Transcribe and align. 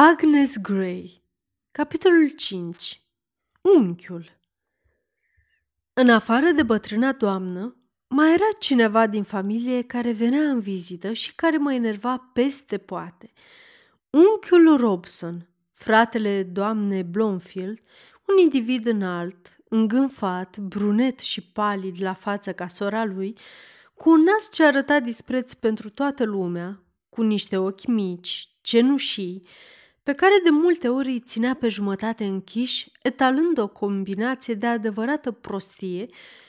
Agnes 0.00 0.56
Gray 0.56 1.22
Capitolul 1.70 2.28
5 2.28 3.02
Unchiul 3.60 4.38
În 5.92 6.10
afară 6.10 6.50
de 6.50 6.62
bătrâna 6.62 7.12
doamnă, 7.12 7.76
mai 8.08 8.32
era 8.32 8.48
cineva 8.58 9.06
din 9.06 9.22
familie 9.22 9.82
care 9.82 10.12
venea 10.12 10.50
în 10.50 10.60
vizită 10.60 11.12
și 11.12 11.34
care 11.34 11.56
mă 11.56 11.72
enerva 11.72 12.30
peste 12.32 12.78
poate. 12.78 13.32
Unchiul 14.10 14.76
Robson, 14.76 15.48
fratele 15.72 16.42
doamnei 16.42 17.02
Blomfield, 17.02 17.78
un 18.26 18.42
individ 18.42 18.86
înalt, 18.86 19.56
îngânfat, 19.68 20.58
brunet 20.58 21.18
și 21.18 21.40
palid 21.42 22.02
la 22.02 22.12
față 22.12 22.52
ca 22.52 22.66
sora 22.66 23.04
lui, 23.04 23.38
cu 23.94 24.10
un 24.10 24.20
nas 24.20 24.48
ce 24.52 24.64
arăta 24.64 25.00
dispreț 25.00 25.52
pentru 25.52 25.90
toată 25.90 26.24
lumea, 26.24 26.82
cu 27.08 27.22
niște 27.22 27.56
ochi 27.56 27.86
mici, 27.86 28.48
cenușii, 28.60 29.42
pe 30.08 30.14
care 30.14 30.40
de 30.44 30.50
multe 30.50 30.88
ori 30.88 31.08
îi 31.08 31.20
ținea 31.20 31.54
pe 31.54 31.68
jumătate 31.68 32.24
închiși, 32.24 32.92
etalând 33.02 33.58
o 33.58 33.68
combinație 33.68 34.54
de 34.54 34.66
adevărată 34.66 35.30
prostie 35.30 36.06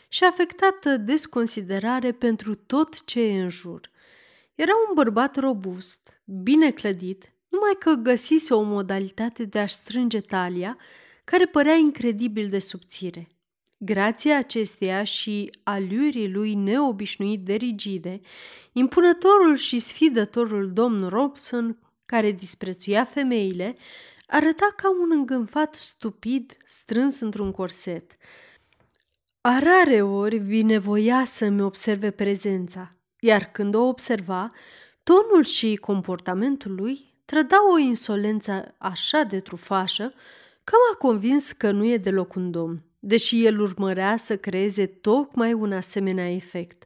și 0.07 0.23
afectată 0.23 0.97
desconsiderare 0.97 2.11
pentru 2.11 2.55
tot 2.55 3.05
ce 3.05 3.21
e 3.21 3.41
în 3.41 3.49
jur. 3.49 3.81
Era 4.55 4.71
un 4.87 4.93
bărbat 4.93 5.35
robust, 5.35 6.21
bine 6.25 6.71
clădit, 6.71 7.33
numai 7.49 7.75
că 7.79 7.91
găsise 7.91 8.53
o 8.53 8.61
modalitate 8.61 9.43
de 9.43 9.59
a-și 9.59 9.73
strânge 9.73 10.21
talia 10.21 10.77
care 11.23 11.45
părea 11.45 11.75
incredibil 11.75 12.49
de 12.49 12.59
subțire. 12.59 13.27
Grație 13.77 14.33
acesteia 14.33 15.03
și 15.03 15.51
alurii 15.63 16.31
lui 16.31 16.53
neobișnuit 16.53 17.45
de 17.45 17.53
rigide, 17.53 18.19
impunătorul 18.71 19.55
și 19.55 19.79
sfidătorul 19.79 20.71
domn 20.71 21.07
Robson 21.07 21.77
care 22.09 22.31
disprețuia 22.31 23.03
femeile, 23.05 23.75
arăta 24.27 24.73
ca 24.75 24.89
un 24.89 25.09
îngânfat 25.11 25.75
stupid 25.75 26.57
strâns 26.65 27.19
într-un 27.19 27.51
corset. 27.51 28.11
A 29.41 29.59
rare 29.59 30.01
ori 30.01 30.37
binevoia 30.37 31.25
să-mi 31.25 31.61
observe 31.61 32.11
prezența, 32.11 32.95
iar 33.19 33.43
când 33.51 33.75
o 33.75 33.81
observa, 33.81 34.51
tonul 35.03 35.43
și 35.43 35.75
comportamentul 35.75 36.75
lui 36.75 37.13
trădau 37.25 37.71
o 37.71 37.77
insolență 37.77 38.75
așa 38.77 39.23
de 39.23 39.39
trufașă 39.39 40.13
că 40.63 40.73
m-a 40.89 40.97
convins 40.97 41.51
că 41.51 41.71
nu 41.71 41.85
e 41.85 41.97
deloc 41.97 42.35
un 42.35 42.51
domn, 42.51 42.83
deși 42.99 43.45
el 43.45 43.59
urmărea 43.59 44.17
să 44.17 44.37
creeze 44.37 44.85
tocmai 44.85 45.53
un 45.53 45.71
asemenea 45.71 46.31
efect. 46.31 46.83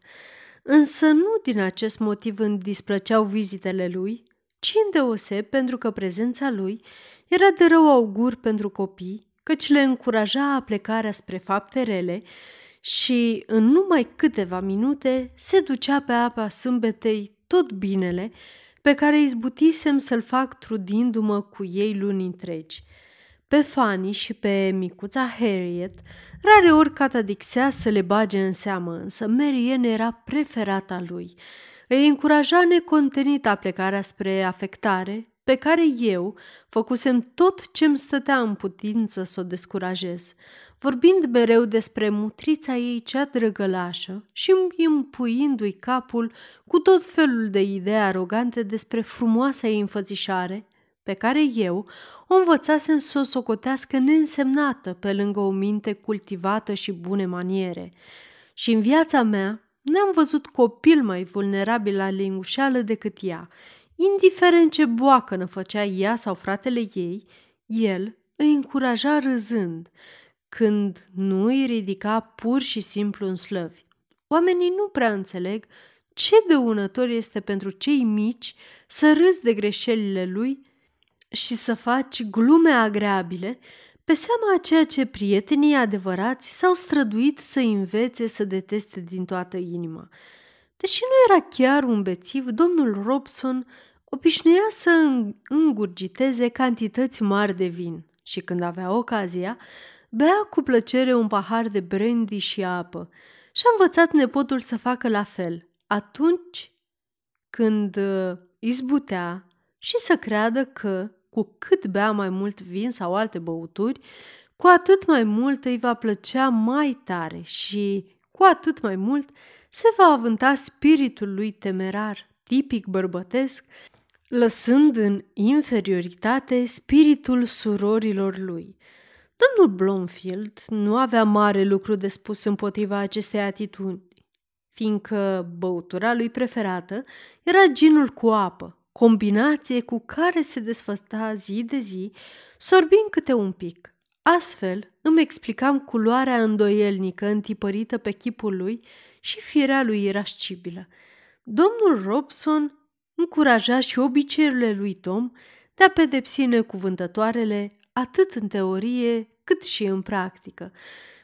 Însă 0.63 1.05
nu 1.05 1.39
din 1.43 1.59
acest 1.59 1.99
motiv 1.99 2.39
îmi 2.39 2.57
displăceau 2.57 3.23
vizitele 3.23 3.87
lui, 3.87 4.23
ci 4.63 4.73
îndeoseb 4.85 5.45
pentru 5.45 5.77
că 5.77 5.91
prezența 5.91 6.49
lui 6.49 6.81
era 7.27 7.49
de 7.57 7.65
rău 7.69 7.89
augur 7.89 8.35
pentru 8.35 8.69
copii, 8.69 9.27
căci 9.43 9.69
le 9.69 9.79
încuraja 9.81 10.55
aplecarea 10.55 11.11
spre 11.11 11.37
fapte 11.37 11.81
rele 11.81 12.21
și 12.79 13.43
în 13.47 13.63
numai 13.63 14.07
câteva 14.15 14.59
minute 14.59 15.31
se 15.35 15.59
ducea 15.59 16.01
pe 16.01 16.11
apa 16.11 16.47
sâmbetei 16.47 17.37
tot 17.47 17.71
binele 17.71 18.31
pe 18.81 18.93
care 18.93 19.21
izbutisem 19.21 19.97
să-l 19.97 20.21
fac 20.21 20.57
trudindu-mă 20.59 21.41
cu 21.41 21.65
ei 21.65 21.97
luni 21.97 22.25
întregi. 22.25 22.83
Pe 23.47 23.61
Fanny 23.61 24.11
și 24.11 24.33
pe 24.33 24.71
micuța 24.75 25.27
Harriet, 25.39 25.99
rare 26.41 26.73
ori 26.73 26.93
catadixea 26.93 27.69
să 27.69 27.89
le 27.89 28.01
bage 28.01 28.45
în 28.45 28.51
seamă, 28.51 28.93
însă 28.93 29.27
Marianne 29.27 29.89
era 29.89 30.11
preferata 30.11 31.03
lui– 31.07 31.35
îi 31.95 32.07
încuraja 32.07 32.63
necontenit 32.63 33.47
aplecarea 33.47 34.01
spre 34.01 34.43
afectare, 34.43 35.25
pe 35.43 35.55
care 35.55 35.83
eu 35.97 36.37
făcusem 36.67 37.31
tot 37.33 37.71
ce-mi 37.71 37.97
stătea 37.97 38.39
în 38.39 38.55
putință 38.55 39.23
să 39.23 39.39
o 39.39 39.43
descurajez, 39.43 40.33
vorbind 40.79 41.25
mereu 41.31 41.65
despre 41.65 42.09
mutrița 42.09 42.75
ei 42.75 43.01
cea 43.01 43.25
drăgălașă 43.25 44.25
și 44.31 44.53
împuindu-i 44.85 45.71
capul 45.71 46.31
cu 46.67 46.79
tot 46.79 47.05
felul 47.05 47.49
de 47.49 47.61
idei 47.61 47.99
arogante 47.99 48.63
despre 48.63 49.01
frumoasa 49.01 49.67
ei 49.67 49.79
înfățișare, 49.79 50.67
pe 51.03 51.13
care 51.13 51.41
eu 51.55 51.87
o 52.27 52.35
învățasem 52.35 52.97
să 52.97 53.19
o 53.19 53.23
socotească 53.23 53.97
neînsemnată 53.97 54.93
pe 54.93 55.13
lângă 55.13 55.39
o 55.39 55.51
minte 55.51 55.93
cultivată 55.93 56.73
și 56.73 56.91
bune 56.91 57.25
maniere. 57.25 57.93
Și 58.53 58.71
în 58.71 58.81
viața 58.81 59.23
mea 59.23 59.63
N-am 59.83 60.11
văzut 60.13 60.45
copil 60.45 61.03
mai 61.03 61.23
vulnerabil 61.23 61.95
la 61.95 62.09
lingușeală 62.09 62.81
decât 62.81 63.17
ea. 63.21 63.49
Indiferent 63.95 64.71
ce 64.71 64.85
boacănă 64.85 65.45
făcea 65.45 65.83
ea 65.83 66.15
sau 66.15 66.33
fratele 66.33 66.87
ei, 66.93 67.25
el 67.65 68.17
îi 68.35 68.53
încuraja 68.53 69.19
râzând, 69.19 69.89
când 70.49 71.07
nu 71.15 71.43
îi 71.43 71.65
ridica 71.65 72.19
pur 72.19 72.61
și 72.61 72.79
simplu 72.79 73.27
în 73.27 73.35
slăvi. 73.35 73.85
Oamenii 74.27 74.69
nu 74.69 74.87
prea 74.87 75.13
înțeleg 75.13 75.65
ce 76.13 76.35
dăunător 76.47 77.07
este 77.07 77.39
pentru 77.39 77.69
cei 77.69 78.03
mici 78.03 78.55
să 78.87 79.13
râzi 79.17 79.41
de 79.41 79.53
greșelile 79.53 80.25
lui 80.25 80.61
și 81.29 81.55
să 81.55 81.73
faci 81.73 82.23
glume 82.23 82.71
agreabile 82.71 83.59
pe 84.03 84.13
seama 84.13 84.53
a 84.55 84.59
ceea 84.59 84.85
ce 84.85 85.05
prietenii 85.05 85.75
adevărați 85.75 86.57
s-au 86.57 86.73
străduit 86.73 87.39
să 87.39 87.59
învețe 87.59 88.27
să 88.27 88.43
deteste 88.43 88.99
din 88.99 89.25
toată 89.25 89.57
inima. 89.57 90.09
Deși 90.77 91.01
nu 91.01 91.33
era 91.33 91.45
chiar 91.49 91.83
un 91.83 92.01
bețiv, 92.01 92.45
domnul 92.45 93.03
Robson 93.05 93.67
obișnuia 94.03 94.67
să 94.69 94.89
îngurgiteze 95.47 96.47
cantități 96.49 97.21
mari 97.21 97.55
de 97.55 97.65
vin 97.65 98.05
și 98.23 98.39
când 98.41 98.61
avea 98.61 98.91
ocazia, 98.91 99.57
bea 100.09 100.47
cu 100.49 100.61
plăcere 100.61 101.13
un 101.13 101.27
pahar 101.27 101.67
de 101.67 101.79
brandy 101.79 102.37
și 102.37 102.63
apă 102.63 103.09
și 103.51 103.63
a 103.65 103.69
învățat 103.77 104.11
nepotul 104.11 104.59
să 104.59 104.77
facă 104.77 105.07
la 105.07 105.23
fel 105.23 105.67
atunci 105.87 106.71
când 107.49 107.95
uh, 107.95 108.37
izbutea 108.59 109.47
și 109.77 109.97
să 109.97 110.15
creadă 110.15 110.65
că 110.65 111.11
cu 111.33 111.55
cât 111.57 111.87
bea 111.87 112.11
mai 112.11 112.29
mult 112.29 112.61
vin 112.61 112.91
sau 112.91 113.15
alte 113.15 113.39
băuturi, 113.39 113.99
cu 114.55 114.67
atât 114.67 115.07
mai 115.07 115.23
mult 115.23 115.65
îi 115.65 115.77
va 115.77 115.93
plăcea 115.93 116.49
mai 116.49 117.01
tare 117.03 117.41
și 117.43 118.05
cu 118.31 118.43
atât 118.43 118.81
mai 118.81 118.95
mult 118.95 119.29
se 119.69 119.87
va 119.97 120.03
avânta 120.03 120.55
spiritul 120.55 121.33
lui 121.33 121.51
temerar, 121.51 122.27
tipic 122.43 122.85
bărbătesc, 122.85 123.65
lăsând 124.27 124.95
în 124.95 125.23
inferioritate 125.33 126.65
spiritul 126.65 127.45
surorilor 127.45 128.37
lui. 128.37 128.77
Domnul 129.35 129.75
Blomfield 129.75 130.63
nu 130.67 130.97
avea 130.97 131.23
mare 131.23 131.63
lucru 131.63 131.95
de 131.95 132.07
spus 132.07 132.43
împotriva 132.43 132.97
acestei 132.97 133.41
atitudini, 133.41 134.07
fiindcă 134.71 135.51
băutura 135.57 136.13
lui 136.13 136.29
preferată 136.29 137.01
era 137.43 137.65
ginul 137.71 138.07
cu 138.07 138.29
apă, 138.29 138.82
combinație 138.93 139.81
cu 139.81 139.99
care 139.99 140.41
se 140.41 140.59
desfăsta 140.59 141.33
zi 141.33 141.63
de 141.63 141.77
zi, 141.79 142.11
sorbind 142.57 143.09
câte 143.09 143.33
un 143.33 143.51
pic. 143.51 143.93
Astfel 144.21 144.91
îmi 145.01 145.21
explicam 145.21 145.79
culoarea 145.79 146.43
îndoielnică 146.43 147.25
întipărită 147.25 147.97
pe 147.97 148.11
chipul 148.11 148.57
lui 148.57 148.85
și 149.19 149.41
firea 149.41 149.83
lui 149.83 150.03
irascibilă. 150.03 150.87
Domnul 151.43 152.03
Robson 152.03 152.77
încuraja 153.15 153.79
și 153.79 153.99
obiceiurile 153.99 154.71
lui 154.71 154.93
Tom 154.93 155.31
de 155.73 155.83
a 155.83 155.89
pedepsi 155.89 156.45
necuvântătoarele 156.45 157.77
atât 157.93 158.31
în 158.33 158.47
teorie 158.47 159.27
cât 159.43 159.63
și 159.63 159.83
în 159.83 160.01
practică. 160.01 160.71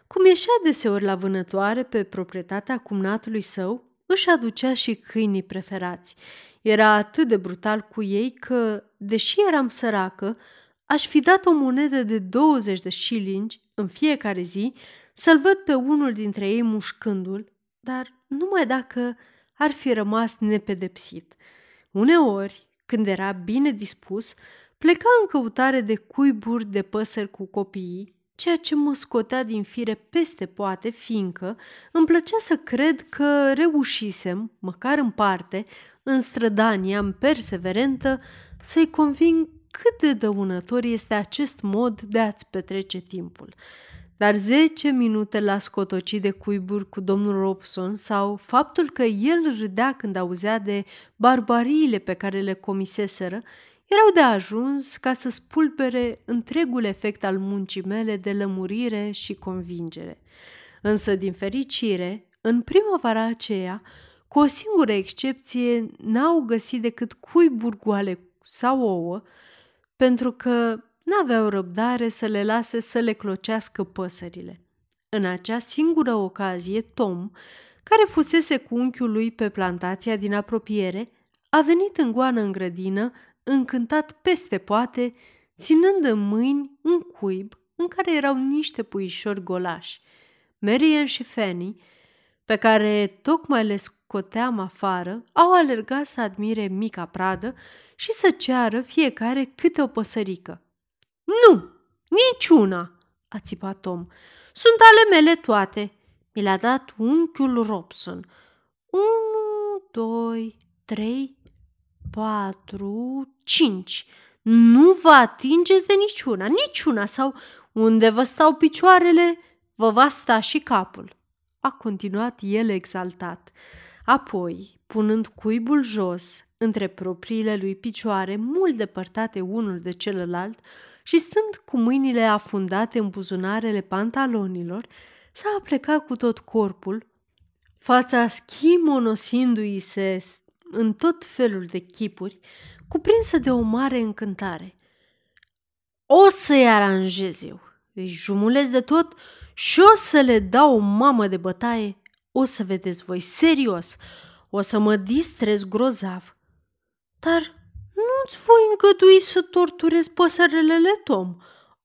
Cum 0.07 0.25
ieșea 0.25 0.53
deseori 0.63 1.03
la 1.03 1.15
vânătoare 1.15 1.83
pe 1.83 2.03
proprietatea 2.03 2.77
cumnatului 2.77 3.41
său, 3.41 3.88
își 4.13 4.29
aducea 4.29 4.73
și 4.73 4.95
câinii 4.95 5.43
preferați– 5.43 6.15
era 6.61 6.87
atât 6.87 7.27
de 7.27 7.37
brutal 7.37 7.81
cu 7.81 8.03
ei 8.03 8.31
că, 8.31 8.83
deși 8.97 9.37
eram 9.47 9.67
săracă, 9.67 10.37
aș 10.85 11.07
fi 11.07 11.19
dat 11.19 11.45
o 11.45 11.51
monedă 11.51 12.03
de 12.03 12.19
20 12.19 12.79
de 12.79 12.89
șilingi 12.89 13.61
în 13.75 13.87
fiecare 13.87 14.41
zi 14.41 14.73
să-l 15.13 15.39
văd 15.39 15.55
pe 15.55 15.73
unul 15.73 16.11
dintre 16.11 16.49
ei 16.49 16.61
mușcându-l, 16.61 17.51
dar 17.79 18.13
numai 18.27 18.65
dacă 18.67 19.17
ar 19.53 19.71
fi 19.71 19.93
rămas 19.93 20.35
nepedepsit. 20.39 21.35
Uneori, 21.91 22.67
când 22.85 23.07
era 23.07 23.31
bine 23.31 23.71
dispus, 23.71 24.33
pleca 24.77 25.09
în 25.21 25.27
căutare 25.27 25.81
de 25.81 25.95
cuiburi 25.95 26.65
de 26.65 26.81
păsări 26.81 27.31
cu 27.31 27.45
copiii, 27.45 28.15
ceea 28.39 28.55
ce 28.55 28.75
mă 28.75 28.93
scotea 28.93 29.43
din 29.43 29.63
fire 29.63 29.93
peste 29.93 30.45
poate, 30.45 30.89
fiindcă 30.89 31.57
îmi 31.91 32.05
plăcea 32.05 32.37
să 32.39 32.55
cred 32.55 33.05
că 33.09 33.53
reușisem, 33.53 34.51
măcar 34.59 34.97
în 34.97 35.11
parte, 35.11 35.65
în 36.03 36.21
strădania 36.21 36.99
în 36.99 37.11
perseverentă, 37.19 38.17
să-i 38.61 38.89
conving 38.89 39.47
cât 39.71 39.99
de 40.01 40.13
dăunător 40.13 40.83
este 40.83 41.13
acest 41.13 41.61
mod 41.61 42.01
de 42.01 42.19
a-ți 42.19 42.49
petrece 42.49 42.99
timpul. 42.99 43.53
Dar 44.17 44.35
zece 44.35 44.89
minute 44.89 45.39
la 45.39 45.57
scotoci 45.57 46.19
de 46.19 46.31
cuiburi 46.31 46.89
cu 46.89 47.01
domnul 47.01 47.39
Robson 47.39 47.95
sau 47.95 48.35
faptul 48.35 48.89
că 48.89 49.03
el 49.03 49.55
râdea 49.59 49.93
când 49.97 50.15
auzea 50.15 50.59
de 50.59 50.85
barbariile 51.15 51.97
pe 51.97 52.13
care 52.13 52.41
le 52.41 52.53
comiseseră 52.53 53.41
erau 53.89 54.11
de 54.13 54.19
ajuns 54.19 54.97
ca 54.97 55.13
să 55.13 55.29
spulbere 55.29 56.21
întregul 56.25 56.83
efect 56.83 57.23
al 57.23 57.37
muncii 57.37 57.81
mele 57.81 58.17
de 58.17 58.31
lămurire 58.31 59.11
și 59.11 59.33
convingere. 59.33 60.21
Însă, 60.81 61.15
din 61.15 61.33
fericire, 61.33 62.27
în 62.41 62.61
primăvara 62.61 63.23
aceea, 63.23 63.81
cu 64.27 64.39
o 64.39 64.45
singură 64.45 64.91
excepție, 64.91 65.85
n-au 65.97 66.39
găsit 66.39 66.81
decât 66.81 67.13
cui 67.13 67.49
burgoale 67.49 68.19
sau 68.43 68.81
ouă, 68.81 69.21
pentru 69.95 70.31
că 70.31 70.79
n-aveau 71.03 71.47
răbdare 71.47 72.07
să 72.07 72.25
le 72.25 72.43
lase 72.43 72.79
să 72.79 72.99
le 72.99 73.13
clocească 73.13 73.83
păsările. 73.83 74.61
În 75.09 75.25
acea 75.25 75.59
singură 75.59 76.13
ocazie, 76.13 76.81
Tom, 76.81 77.29
care 77.83 78.03
fusese 78.07 78.57
cu 78.57 78.75
unchiul 78.75 79.11
lui 79.11 79.31
pe 79.31 79.49
plantația 79.49 80.15
din 80.15 80.33
apropiere, 80.33 81.11
a 81.49 81.61
venit 81.61 81.97
în 81.97 82.11
goană 82.11 82.41
în 82.41 82.51
grădină, 82.51 83.11
încântat 83.49 84.11
peste 84.11 84.57
poate, 84.57 85.13
ținând 85.59 86.03
în 86.03 86.19
mâini 86.19 86.79
un 86.81 86.99
cuib 86.99 87.53
în 87.75 87.87
care 87.87 88.15
erau 88.15 88.35
niște 88.35 88.83
puișori 88.83 89.43
golași. 89.43 90.01
Marian 90.59 91.05
și 91.05 91.23
Fanny, 91.23 91.81
pe 92.45 92.55
care 92.55 93.19
tocmai 93.21 93.65
le 93.65 93.75
scoteam 93.75 94.59
afară, 94.59 95.23
au 95.31 95.53
alergat 95.53 96.05
să 96.05 96.21
admire 96.21 96.67
mica 96.67 97.05
pradă 97.05 97.55
și 97.95 98.11
să 98.11 98.29
ceară 98.29 98.81
fiecare 98.81 99.51
câte 99.55 99.81
o 99.81 99.87
păsărică. 99.87 100.61
Nu, 101.23 101.69
niciuna!" 102.09 102.91
a 103.27 103.39
țipat 103.39 103.79
Tom. 103.79 104.05
Sunt 104.53 104.75
ale 104.79 105.21
mele 105.21 105.35
toate!" 105.35 105.91
Mi 106.33 106.41
le-a 106.41 106.57
dat 106.57 106.93
unchiul 106.97 107.65
Robson. 107.65 108.25
Unu, 108.89 109.83
doi, 109.91 110.57
trei, 110.85 111.37
patru, 112.11 113.27
cinci. 113.43 114.05
Nu 114.41 114.97
vă 115.01 115.09
atingeți 115.09 115.87
de 115.87 115.93
niciuna, 115.99 116.45
niciuna, 116.45 117.05
sau 117.05 117.33
unde 117.71 118.09
vă 118.09 118.23
stau 118.23 118.53
picioarele, 118.53 119.39
vă 119.75 119.89
va 119.89 120.07
sta 120.07 120.39
și 120.39 120.59
capul. 120.59 121.15
A 121.59 121.71
continuat 121.71 122.39
el 122.41 122.69
exaltat. 122.69 123.51
Apoi, 124.05 124.79
punând 124.87 125.27
cuibul 125.27 125.83
jos, 125.83 126.43
între 126.57 126.87
propriile 126.87 127.55
lui 127.55 127.75
picioare, 127.75 128.35
mult 128.35 128.77
depărtate 128.77 129.41
unul 129.41 129.79
de 129.79 129.91
celălalt, 129.91 130.59
și 131.03 131.17
stând 131.17 131.61
cu 131.65 131.77
mâinile 131.77 132.23
afundate 132.23 132.99
în 132.99 133.09
buzunarele 133.09 133.81
pantalonilor, 133.81 134.87
s-a 135.33 135.59
plecat 135.63 136.05
cu 136.05 136.15
tot 136.15 136.39
corpul, 136.39 137.07
fața 137.77 138.27
schimonosindu-i 138.27 139.79
se 139.79 140.23
în 140.71 140.93
tot 140.93 141.25
felul 141.25 141.65
de 141.65 141.79
chipuri, 141.79 142.39
cuprinsă 142.87 143.37
de 143.37 143.51
o 143.51 143.59
mare 143.59 143.97
încântare. 143.97 144.75
O 146.05 146.29
să-i 146.29 146.67
aranjez 146.67 147.43
eu, 147.43 147.59
îi 147.93 148.05
jumulez 148.05 148.67
de 148.67 148.81
tot 148.81 149.13
și 149.53 149.79
o 149.79 149.95
să 149.95 150.21
le 150.21 150.39
dau 150.39 150.75
o 150.75 150.79
mamă 150.79 151.27
de 151.27 151.37
bătaie. 151.37 151.97
O 152.31 152.43
să 152.43 152.63
vedeți 152.63 153.03
voi, 153.03 153.19
serios, 153.19 153.95
o 154.49 154.61
să 154.61 154.79
mă 154.79 154.95
distrez 154.95 155.63
grozav. 155.63 156.35
Dar 157.19 157.41
nu-ți 157.93 158.37
voi 158.45 158.61
îngădui 158.69 159.21
să 159.21 159.41
torturezi 159.41 160.11
păsărelele, 160.11 160.89
Tom. 161.03 161.35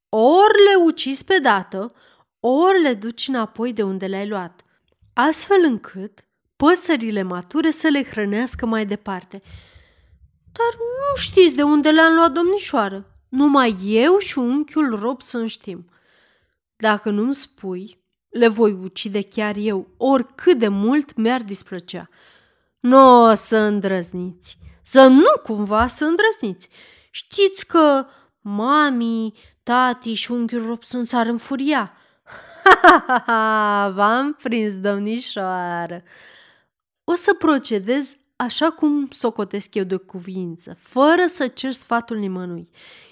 Ori 0.09 0.63
le 0.69 0.85
ucizi 0.85 1.25
pe 1.25 1.39
dată, 1.39 1.95
ori 2.41 2.81
le 2.81 2.95
duci 2.95 3.29
înapoi 3.29 3.73
de 3.73 3.83
unde 3.83 4.07
le-ai 4.07 4.29
luat, 4.29 4.65
astfel 5.13 5.65
încât 5.65 6.25
păsările 6.65 7.23
mature 7.23 7.71
să 7.71 7.89
le 7.89 8.05
hrănească 8.05 8.67
mai 8.67 8.87
departe. 8.87 9.43
Dar 10.53 10.79
nu 10.79 11.17
știți 11.17 11.55
de 11.55 11.63
unde 11.63 11.91
le-am 11.91 12.15
luat, 12.15 12.33
domnișoară. 12.33 13.17
Numai 13.29 13.77
eu 13.85 14.19
și 14.19 14.39
unchiul 14.39 14.99
Rob 15.01 15.23
să 15.23 15.47
știm. 15.47 15.89
Dacă 16.77 17.11
nu-mi 17.11 17.35
spui, 17.35 18.05
le 18.29 18.49
voi 18.49 18.73
ucide 18.73 19.23
chiar 19.23 19.55
eu, 19.57 19.95
oricât 19.97 20.59
de 20.59 20.69
mult 20.69 21.17
mi-ar 21.17 21.43
displăcea. 21.43 22.09
Nu 22.81 23.29
o 23.29 23.35
să 23.35 23.57
îndrăzniți, 23.57 24.59
să 24.83 25.07
nu 25.07 25.41
cumva 25.43 25.87
să 25.87 26.05
îndrăzniți. 26.05 26.69
Știți 27.11 27.67
că 27.67 28.07
mami, 28.41 29.33
tati 29.63 30.15
și 30.15 30.31
unchiul 30.31 30.67
Robson 30.67 31.03
s-ar 31.03 31.27
înfuria. 31.27 31.93
Ha, 32.65 32.81
ha, 32.83 33.05
ha, 33.07 33.23
ha, 33.27 33.91
v-am 33.95 34.33
prins, 34.43 34.81
domnișoară. 34.81 36.03
O 37.05 37.15
să 37.15 37.35
procedez 37.35 38.17
așa 38.37 38.71
cum 38.71 39.09
socotesc 39.11 39.75
eu 39.75 39.85
de 39.85 39.97
cuvință, 39.97 40.77
fără 40.79 41.27
să 41.27 41.47
cer 41.47 41.73
sfatul 41.73 42.17
nimănui. 42.17 42.69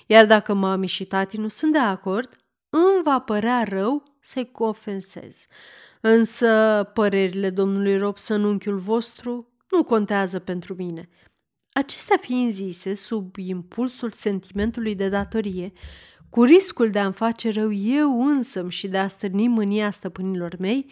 Iar 0.07 0.27
dacă 0.27 0.55
mami 0.55 0.87
și 0.87 1.05
tati 1.05 1.37
nu 1.37 1.49
sunt 1.49 1.73
de 1.73 1.79
acord, 1.79 2.37
îmi 2.71 3.03
va 3.03 3.19
părea 3.19 3.63
rău 3.63 4.03
să-i 4.21 4.51
confesez. 4.51 5.47
Însă 6.01 6.91
părerile 6.95 7.51
domnului 7.51 7.97
Robson, 7.97 8.45
unchiul 8.45 8.79
vostru, 8.79 9.49
nu 9.71 9.85
contează 9.85 10.39
pentru 10.39 10.75
mine. 10.75 11.09
Acestea 11.73 12.17
fiind 12.17 12.53
zise, 12.53 12.95
sub 12.95 13.37
impulsul 13.37 14.11
sentimentului 14.11 14.95
de 14.95 15.09
datorie, 15.09 15.73
cu 16.31 16.43
riscul 16.43 16.91
de 16.91 16.99
a-mi 16.99 17.13
face 17.13 17.51
rău 17.51 17.73
eu 17.73 18.27
însă 18.27 18.69
și 18.69 18.89
de 18.89 18.99
a 18.99 19.07
stârni 19.07 19.49
mânia 19.49 19.91
stăpânilor 19.91 20.57
mei, 20.59 20.91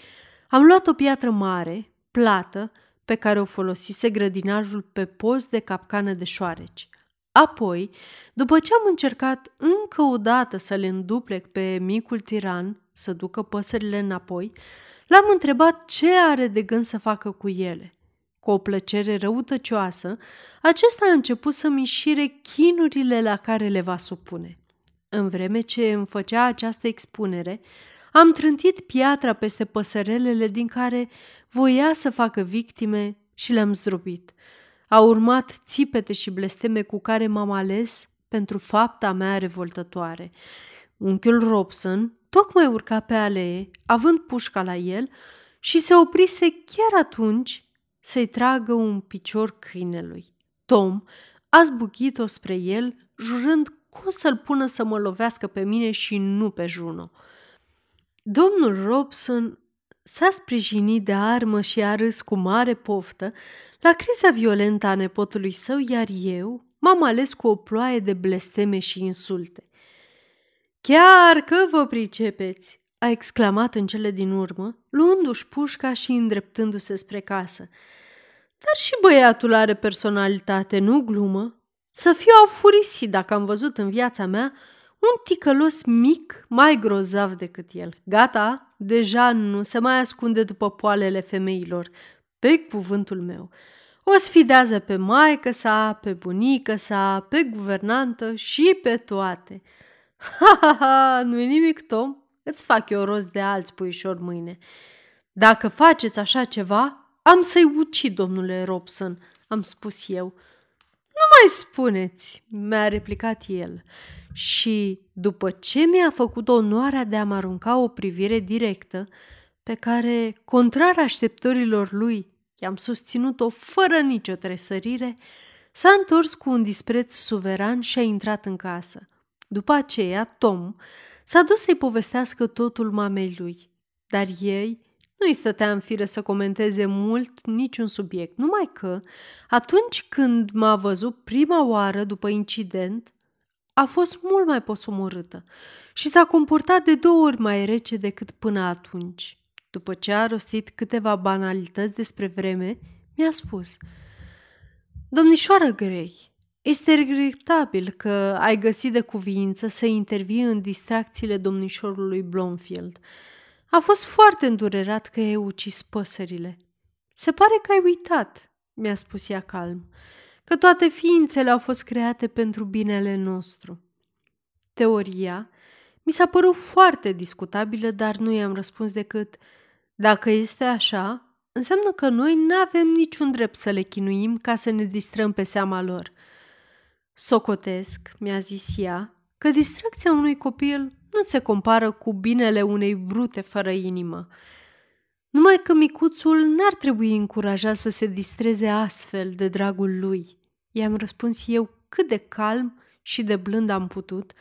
am 0.49 0.65
luat 0.65 0.87
o 0.87 0.93
piatră 0.93 1.31
mare, 1.31 1.93
plată, 2.11 2.73
pe 3.11 3.17
care 3.17 3.41
o 3.41 3.45
folosise 3.45 4.11
grădinarul 4.11 4.83
pe 4.93 5.05
post 5.05 5.49
de 5.49 5.59
capcană 5.59 6.13
de 6.13 6.25
șoareci. 6.25 6.89
Apoi, 7.33 7.91
după 8.33 8.59
ce 8.59 8.75
am 8.75 8.81
încercat 8.89 9.53
încă 9.57 10.03
o 10.03 10.17
dată 10.17 10.57
să 10.57 10.75
le 10.75 10.87
înduplec 10.87 11.47
pe 11.47 11.79
micul 11.81 12.21
tiran 12.21 12.81
să 12.93 13.13
ducă 13.13 13.43
păsările 13.43 13.99
înapoi, 13.99 14.53
l-am 15.07 15.25
întrebat 15.33 15.85
ce 15.85 16.11
are 16.31 16.47
de 16.47 16.63
gând 16.63 16.85
să 16.85 16.99
facă 16.99 17.31
cu 17.31 17.49
ele. 17.49 17.95
Cu 18.41 18.51
o 18.51 18.59
plăcere 18.59 19.17
răutăcioasă, 19.17 20.17
acesta 20.63 21.07
a 21.09 21.13
început 21.13 21.55
să-mi 21.55 21.85
șire 21.85 22.41
chinurile 22.43 23.23
la 23.23 23.37
care 23.37 23.69
le 23.69 23.81
va 23.81 23.97
supune. 23.97 24.59
În 25.09 25.29
vreme 25.29 25.61
ce 25.61 25.93
îmi 25.93 26.07
făcea 26.07 26.45
această 26.45 26.87
expunere, 26.87 27.61
am 28.13 28.33
trântit 28.33 28.81
piatra 28.81 29.33
peste 29.33 29.65
păsărelele 29.65 30.49
din 30.49 30.67
care 30.67 31.09
voia 31.51 31.91
să 31.95 32.11
facă 32.11 32.43
victime 32.43 33.17
și 33.35 33.53
le-am 33.53 33.73
zdrobit. 33.73 34.33
A 34.89 35.01
urmat 35.01 35.61
țipete 35.65 36.13
și 36.13 36.31
blesteme 36.31 36.83
cu 36.83 37.01
care 37.01 37.27
m-am 37.27 37.51
ales 37.51 38.09
pentru 38.29 38.59
fapta 38.59 39.13
mea 39.13 39.39
revoltătoare. 39.39 40.33
Unchiul 40.97 41.49
Robson 41.49 42.13
tocmai 42.29 42.67
urca 42.67 43.01
pe 43.01 43.15
alee, 43.15 43.71
având 43.87 44.19
pușca 44.19 44.63
la 44.63 44.77
el, 44.77 45.09
și 45.61 45.79
se 45.79 45.95
oprise 45.95 46.51
chiar 46.51 47.01
atunci 47.01 47.65
să-i 48.01 48.27
tragă 48.27 48.73
un 48.73 49.01
picior 49.01 49.59
câinelui. 49.59 50.35
Tom 50.65 51.03
a 51.49 51.63
zbuchit-o 51.63 52.27
spre 52.27 52.55
el, 52.61 52.95
jurând 53.19 53.69
cum 53.89 54.11
să-l 54.11 54.37
pună 54.37 54.67
să 54.67 54.85
mă 54.85 54.99
lovească 54.99 55.47
pe 55.47 55.65
mine 55.65 55.91
și 55.91 56.19
nu 56.19 56.51
pe 56.51 56.67
Juno. 56.67 57.11
Domnul 58.23 58.85
Robson 58.85 59.59
s-a 60.03 60.29
sprijinit 60.31 61.05
de 61.05 61.13
armă 61.13 61.61
și 61.61 61.83
a 61.83 61.95
râs 61.95 62.23
cu 62.23 62.37
mare 62.37 62.75
poftă 62.75 63.33
la 63.81 63.93
criza 63.93 64.31
violentă 64.31 64.87
a 64.87 64.95
nepotului 64.95 65.53
său, 65.53 65.79
iar 65.89 66.07
eu 66.13 66.65
m-am 66.79 67.03
ales 67.03 67.35
cu 67.35 67.49
o 67.49 67.57
ploaie 67.57 67.99
de 67.99 68.13
blesteme 68.13 68.79
și 68.79 69.05
insulte. 69.05 69.69
Chiar 70.81 71.41
că 71.41 71.57
vă 71.71 71.87
pricepeți!" 71.87 72.81
a 72.99 73.09
exclamat 73.09 73.75
în 73.75 73.87
cele 73.87 74.11
din 74.11 74.31
urmă, 74.31 74.79
luându-și 74.91 75.47
pușca 75.47 75.93
și 75.93 76.11
îndreptându-se 76.11 76.95
spre 76.95 77.21
casă. 77.21 77.69
Dar 78.59 78.75
și 78.77 78.97
băiatul 79.01 79.55
are 79.55 79.75
personalitate, 79.75 80.79
nu 80.79 81.01
glumă. 81.01 81.61
Să 81.91 82.13
fiu 82.13 82.33
afurisit 82.45 83.11
dacă 83.11 83.35
am 83.35 83.45
văzut 83.45 83.79
în 83.79 83.91
viața 83.91 84.27
mea 84.27 84.53
un 85.01 85.21
ticălos 85.25 85.85
mic 85.85 86.45
mai 86.49 86.79
grozav 86.79 87.33
decât 87.33 87.71
el. 87.73 87.93
Gata, 88.05 88.75
deja 88.77 89.33
nu 89.33 89.63
se 89.63 89.79
mai 89.79 89.99
ascunde 89.99 90.43
după 90.43 90.71
poalele 90.71 91.21
femeilor, 91.21 91.91
pe 92.39 92.59
cuvântul 92.59 93.21
meu. 93.21 93.51
O 94.05 94.13
sfidează 94.17 94.79
pe 94.79 94.97
maică 94.97 95.51
sa, 95.51 95.93
pe 95.93 96.13
bunică 96.13 96.77
sa, 96.77 97.21
pe 97.21 97.43
guvernantă 97.43 98.35
și 98.35 98.79
pe 98.83 98.97
toate. 98.97 99.63
Ha, 100.17 100.59
ha, 100.61 100.77
ha, 100.81 101.23
nu-i 101.23 101.47
nimic, 101.47 101.87
Tom, 101.87 102.17
îți 102.43 102.63
fac 102.63 102.91
eu 102.91 103.05
rost 103.05 103.29
de 103.31 103.41
alți 103.41 103.75
puișori 103.75 104.21
mâine. 104.21 104.59
Dacă 105.33 105.69
faceți 105.69 106.19
așa 106.19 106.45
ceva, 106.45 107.11
am 107.23 107.43
să-i 107.43 107.73
ucid, 107.77 108.15
domnule 108.15 108.63
Robson, 108.63 109.23
am 109.49 109.63
spus 109.63 110.09
eu. 110.09 110.25
Nu 111.07 111.27
mai 111.31 111.49
spuneți, 111.49 112.45
mi-a 112.49 112.89
replicat 112.89 113.45
el 113.47 113.83
și, 114.33 115.01
după 115.13 115.51
ce 115.51 115.81
mi-a 115.87 116.11
făcut 116.11 116.49
onoarea 116.49 117.05
de 117.05 117.17
a-mi 117.17 117.33
arunca 117.33 117.77
o 117.77 117.89
privire 117.89 118.39
directă, 118.39 119.09
pe 119.63 119.75
care, 119.75 120.37
contrar 120.45 120.99
așteptărilor 120.99 121.93
lui, 121.93 122.27
i-am 122.59 122.77
susținut-o 122.77 123.49
fără 123.49 123.99
nicio 123.99 124.35
tresărire, 124.35 125.17
S-a 125.73 125.89
întors 125.99 126.35
cu 126.35 126.51
un 126.51 126.63
dispreț 126.63 127.15
suveran 127.15 127.81
și 127.81 127.99
a 127.99 128.03
intrat 128.03 128.47
în 128.47 128.57
casă. 128.57 129.09
După 129.49 129.73
aceea, 129.73 130.25
Tom 130.25 130.75
s-a 131.25 131.43
dus 131.43 131.61
să-i 131.61 131.75
povestească 131.75 132.47
totul 132.47 132.91
mamei 132.91 133.35
lui, 133.39 133.71
dar 134.07 134.27
ei 134.41 134.81
nu 135.17 135.27
îi 135.27 135.35
stătea 135.35 135.73
în 135.73 135.81
fire 135.81 136.05
să 136.05 136.23
comenteze 136.23 136.87
mult 136.87 137.47
niciun 137.47 137.87
subiect, 137.87 138.37
numai 138.37 138.71
că, 138.73 139.01
atunci 139.49 140.07
când 140.09 140.51
m-a 140.51 140.77
văzut 140.77 141.25
prima 141.25 141.65
oară 141.67 142.05
după 142.05 142.29
incident, 142.29 143.13
a 143.73 143.85
fost 143.85 144.19
mult 144.23 144.47
mai 144.47 144.63
posomorâtă 144.63 145.45
și 145.95 146.09
s-a 146.09 146.25
comportat 146.25 146.85
de 146.85 146.95
două 146.95 147.27
ori 147.27 147.41
mai 147.41 147.65
rece 147.65 147.97
decât 147.97 148.31
până 148.31 148.61
atunci. 148.61 149.39
După 149.71 149.95
ce 149.95 150.13
a 150.13 150.27
rostit 150.27 150.71
câteva 150.71 151.17
banalități 151.17 151.95
despre 151.95 152.27
vreme, 152.27 152.79
mi-a 153.17 153.31
spus 153.31 153.77
Domnișoară 155.09 155.67
Grey, 155.67 156.33
este 156.63 156.95
regretabil 156.95 157.91
că 157.91 158.37
ai 158.41 158.59
găsit 158.59 158.93
de 158.93 159.01
cuvință 159.01 159.67
să 159.67 159.87
intervii 159.87 160.43
în 160.43 160.61
distracțiile 160.61 161.37
domnișorului 161.37 162.23
Blomfield. 162.23 162.99
A 163.71 163.79
fost 163.79 164.05
foarte 164.05 164.47
îndurerat 164.47 165.07
că 165.07 165.21
ai 165.21 165.37
ucis 165.37 165.83
păsările. 165.83 166.59
Se 167.15 167.33
pare 167.33 167.59
că 167.63 167.73
ai 167.73 167.81
uitat, 167.85 168.53
mi-a 168.75 168.95
spus 168.95 169.29
ea 169.29 169.41
calm, 169.41 169.89
că 170.51 170.57
toate 170.57 170.89
ființele 170.89 171.51
au 171.51 171.59
fost 171.59 171.83
create 171.83 172.29
pentru 172.29 172.65
binele 172.65 173.17
nostru. 173.17 173.81
Teoria 174.75 175.51
mi 176.03 176.13
s-a 176.13 176.27
părut 176.27 176.57
foarte 176.57 177.13
discutabilă, 177.13 177.91
dar 177.91 178.17
nu 178.17 178.31
i-am 178.31 178.55
răspuns 178.55 178.93
decât 178.93 179.37
dacă 179.95 180.31
este 180.31 180.65
așa, 180.65 181.37
înseamnă 181.53 181.93
că 181.93 182.09
noi 182.09 182.35
nu 182.35 182.55
avem 182.55 182.87
niciun 182.87 183.31
drept 183.31 183.55
să 183.55 183.71
le 183.71 183.83
chinuim 183.83 184.39
ca 184.39 184.55
să 184.55 184.71
ne 184.71 184.85
distrăm 184.85 185.33
pe 185.33 185.43
seama 185.43 185.83
lor. 185.83 186.13
Socotesc, 187.13 188.13
mi-a 188.19 188.39
zis 188.39 188.75
ea, 188.77 189.15
că 189.39 189.51
distracția 189.51 190.13
unui 190.13 190.37
copil 190.37 190.81
nu 191.13 191.23
se 191.23 191.39
compară 191.39 191.91
cu 191.91 192.13
binele 192.13 192.63
unei 192.63 192.95
brute 192.95 193.41
fără 193.41 193.71
inimă. 193.71 194.29
Numai 195.29 195.61
că 195.63 195.75
micuțul 195.75 196.39
n-ar 196.39 196.75
trebui 196.75 197.17
încurajat 197.17 197.77
să 197.77 197.89
se 197.89 198.07
distreze 198.07 198.69
astfel 198.69 199.33
de 199.35 199.49
dragul 199.49 199.99
lui. 199.99 200.39
I-am 200.71 200.97
răspuns 200.97 201.45
eu 201.47 201.71
cât 201.89 202.09
de 202.09 202.17
calm 202.17 202.83
și 203.03 203.23
de 203.23 203.37
blând 203.37 203.71
am 203.71 203.87
putut, 203.87 204.33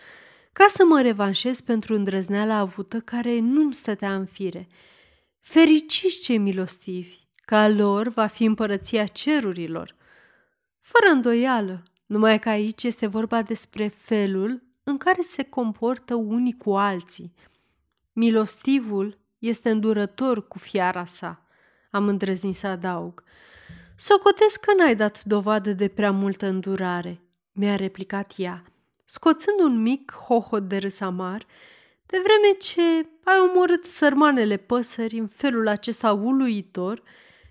ca 0.51 0.65
să 0.67 0.85
mă 0.85 1.01
revanșez 1.01 1.61
pentru 1.61 1.93
îndrăzneala 1.93 2.55
avută 2.55 2.99
care 2.99 3.39
nu-mi 3.39 3.73
stătea 3.73 4.15
în 4.15 4.25
fire. 4.25 4.67
Fericiți 5.39 6.21
cei 6.21 6.37
milostivi, 6.37 7.17
ca 7.35 7.67
lor 7.67 8.07
va 8.07 8.27
fi 8.27 8.43
împărăția 8.43 9.05
cerurilor. 9.05 9.95
Fără 10.79 11.11
îndoială, 11.11 11.83
numai 12.05 12.39
că 12.39 12.49
aici 12.49 12.83
este 12.83 13.07
vorba 13.07 13.41
despre 13.41 13.87
felul 13.87 14.63
în 14.83 14.97
care 14.97 15.21
se 15.21 15.43
comportă 15.43 16.15
unii 16.15 16.57
cu 16.57 16.75
alții. 16.75 17.33
Milostivul 18.13 19.17
este 19.39 19.69
îndurător 19.69 20.47
cu 20.47 20.57
fiara 20.57 21.05
sa, 21.05 21.45
am 21.91 22.07
îndrăznit 22.07 22.55
să 22.55 22.67
adaug. 22.67 23.23
Socotesc 24.01 24.59
că 24.59 24.73
n-ai 24.73 24.95
dat 24.95 25.23
dovadă 25.23 25.71
de 25.71 25.87
prea 25.87 26.11
multă 26.11 26.45
îndurare, 26.45 27.21
mi-a 27.51 27.75
replicat 27.75 28.33
ea, 28.37 28.63
scoțând 29.05 29.59
un 29.59 29.81
mic 29.81 30.11
hohot 30.11 30.67
de 30.67 30.77
râs 30.77 30.99
amar, 30.99 31.45
de 32.05 32.17
vreme 32.23 32.57
ce 32.57 32.81
ai 33.23 33.49
omorât 33.49 33.85
sărmanele 33.85 34.57
păsări 34.57 35.17
în 35.17 35.27
felul 35.27 35.67
acesta 35.67 36.13
uluitor 36.13 37.03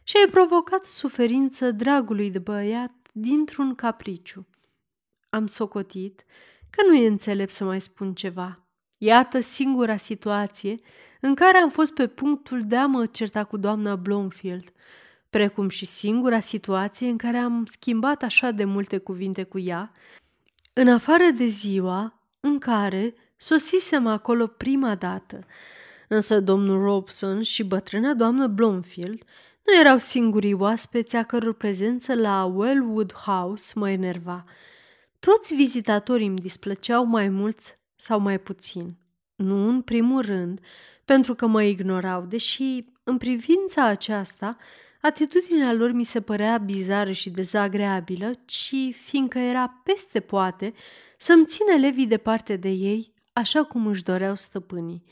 și 0.03 0.17
ai 0.17 0.31
provocat 0.31 0.85
suferință 0.85 1.71
dragului 1.71 2.31
de 2.31 2.39
băiat 2.39 2.93
dintr-un 3.13 3.75
capriciu. 3.75 4.47
Am 5.31 5.47
socotit 5.47 6.25
că 6.71 6.87
nu 6.87 6.95
e 6.95 7.07
înțelept 7.07 7.53
să 7.53 7.65
mai 7.65 7.81
spun 7.81 8.15
ceva. 8.15 8.67
Iată 8.99 9.41
singura 9.41 9.97
situație 9.97 10.81
în 11.21 11.35
care 11.35 11.59
am 11.59 11.71
fost 11.71 11.95
pe 11.95 12.07
punctul 12.07 12.63
de 12.67 12.77
a 12.77 12.87
mă 12.87 13.07
certa 13.07 13.45
cu 13.45 13.57
doamna 13.57 13.97
Blomfield, 13.97 14.73
precum 15.31 15.69
și 15.69 15.85
singura 15.85 16.41
situație 16.41 17.09
în 17.09 17.17
care 17.17 17.37
am 17.37 17.67
schimbat 17.71 18.23
așa 18.23 18.51
de 18.51 18.65
multe 18.65 18.99
cuvinte 18.99 19.43
cu 19.43 19.59
ea, 19.59 19.93
în 20.73 20.89
afară 20.89 21.25
de 21.37 21.47
ziua 21.47 22.23
în 22.41 22.59
care 22.59 23.15
sosisem 23.37 24.07
acolo 24.07 24.47
prima 24.47 24.95
dată. 24.95 25.47
Însă 26.09 26.41
domnul 26.41 26.83
Robson 26.83 27.43
și 27.43 27.63
bătrâna 27.63 28.15
doamnă 28.15 28.47
Blomfield 28.47 29.23
nu 29.65 29.81
erau 29.81 29.99
singurii 29.99 30.53
oaspeți 30.53 31.17
a 31.17 31.23
căror 31.23 31.55
prezență 31.55 32.15
la 32.15 32.45
Wellwood 32.45 33.13
House 33.13 33.73
mă 33.75 33.91
enerva– 33.91 34.45
toți 35.19 35.55
vizitatorii 35.55 36.27
îmi 36.27 36.39
displăceau 36.39 37.05
mai 37.05 37.29
mulți 37.29 37.79
sau 37.97 38.21
mai 38.21 38.41
puțin. 38.41 38.97
Nu 39.35 39.69
în 39.69 39.83
primul 39.83 40.23
rând, 40.23 40.61
pentru 41.05 41.35
că 41.35 41.47
mă 41.47 41.63
ignorau, 41.63 42.23
deși, 42.23 42.85
în 43.05 43.19
privința 43.19 43.85
aceasta, 43.85 44.57
atitudinea 45.01 45.73
lor 45.73 45.93
mi 45.93 46.05
se 46.05 46.21
părea 46.21 46.59
bizară 46.59 47.11
și 47.11 47.31
dezagreabilă, 47.31 48.31
ci 48.45 48.75
fiindcă 49.05 49.39
era 49.39 49.81
peste 49.85 50.21
poate 50.21 50.75
să-mi 51.17 51.47
țină 51.47 51.77
levii 51.77 52.07
departe 52.07 52.57
de 52.57 52.69
ei, 52.69 53.13
așa 53.33 53.65
cum 53.65 53.87
își 53.87 54.03
doreau 54.03 54.35
stăpânii. 54.35 55.05